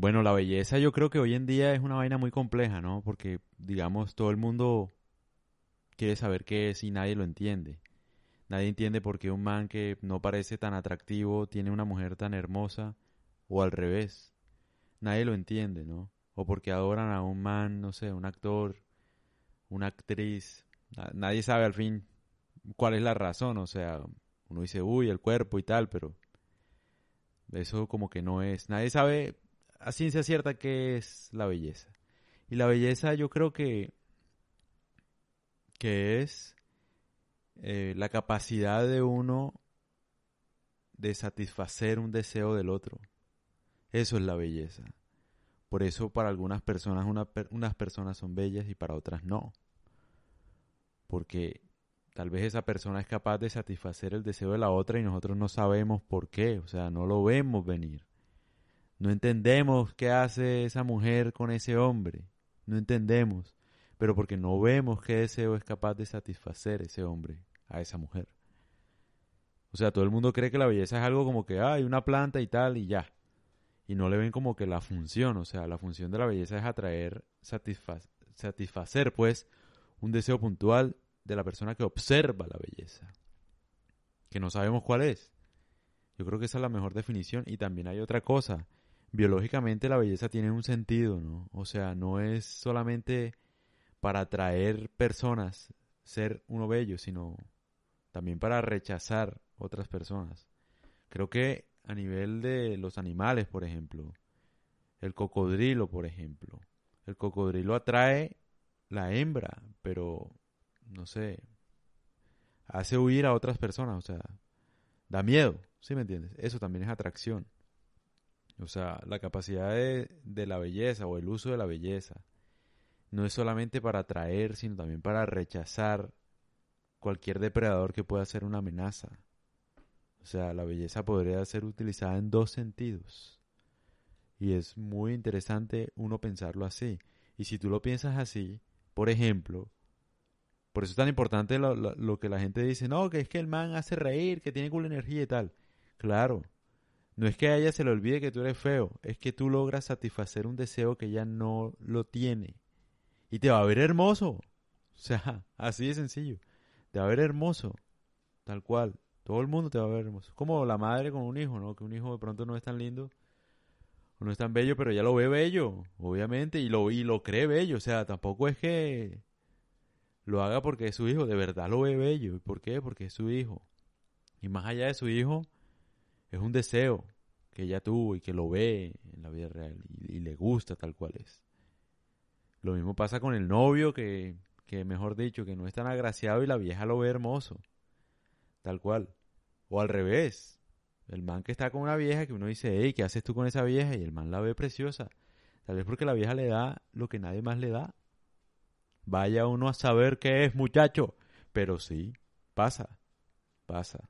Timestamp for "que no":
9.68-10.22, 28.08-28.42, 84.30-84.48, 185.44-185.66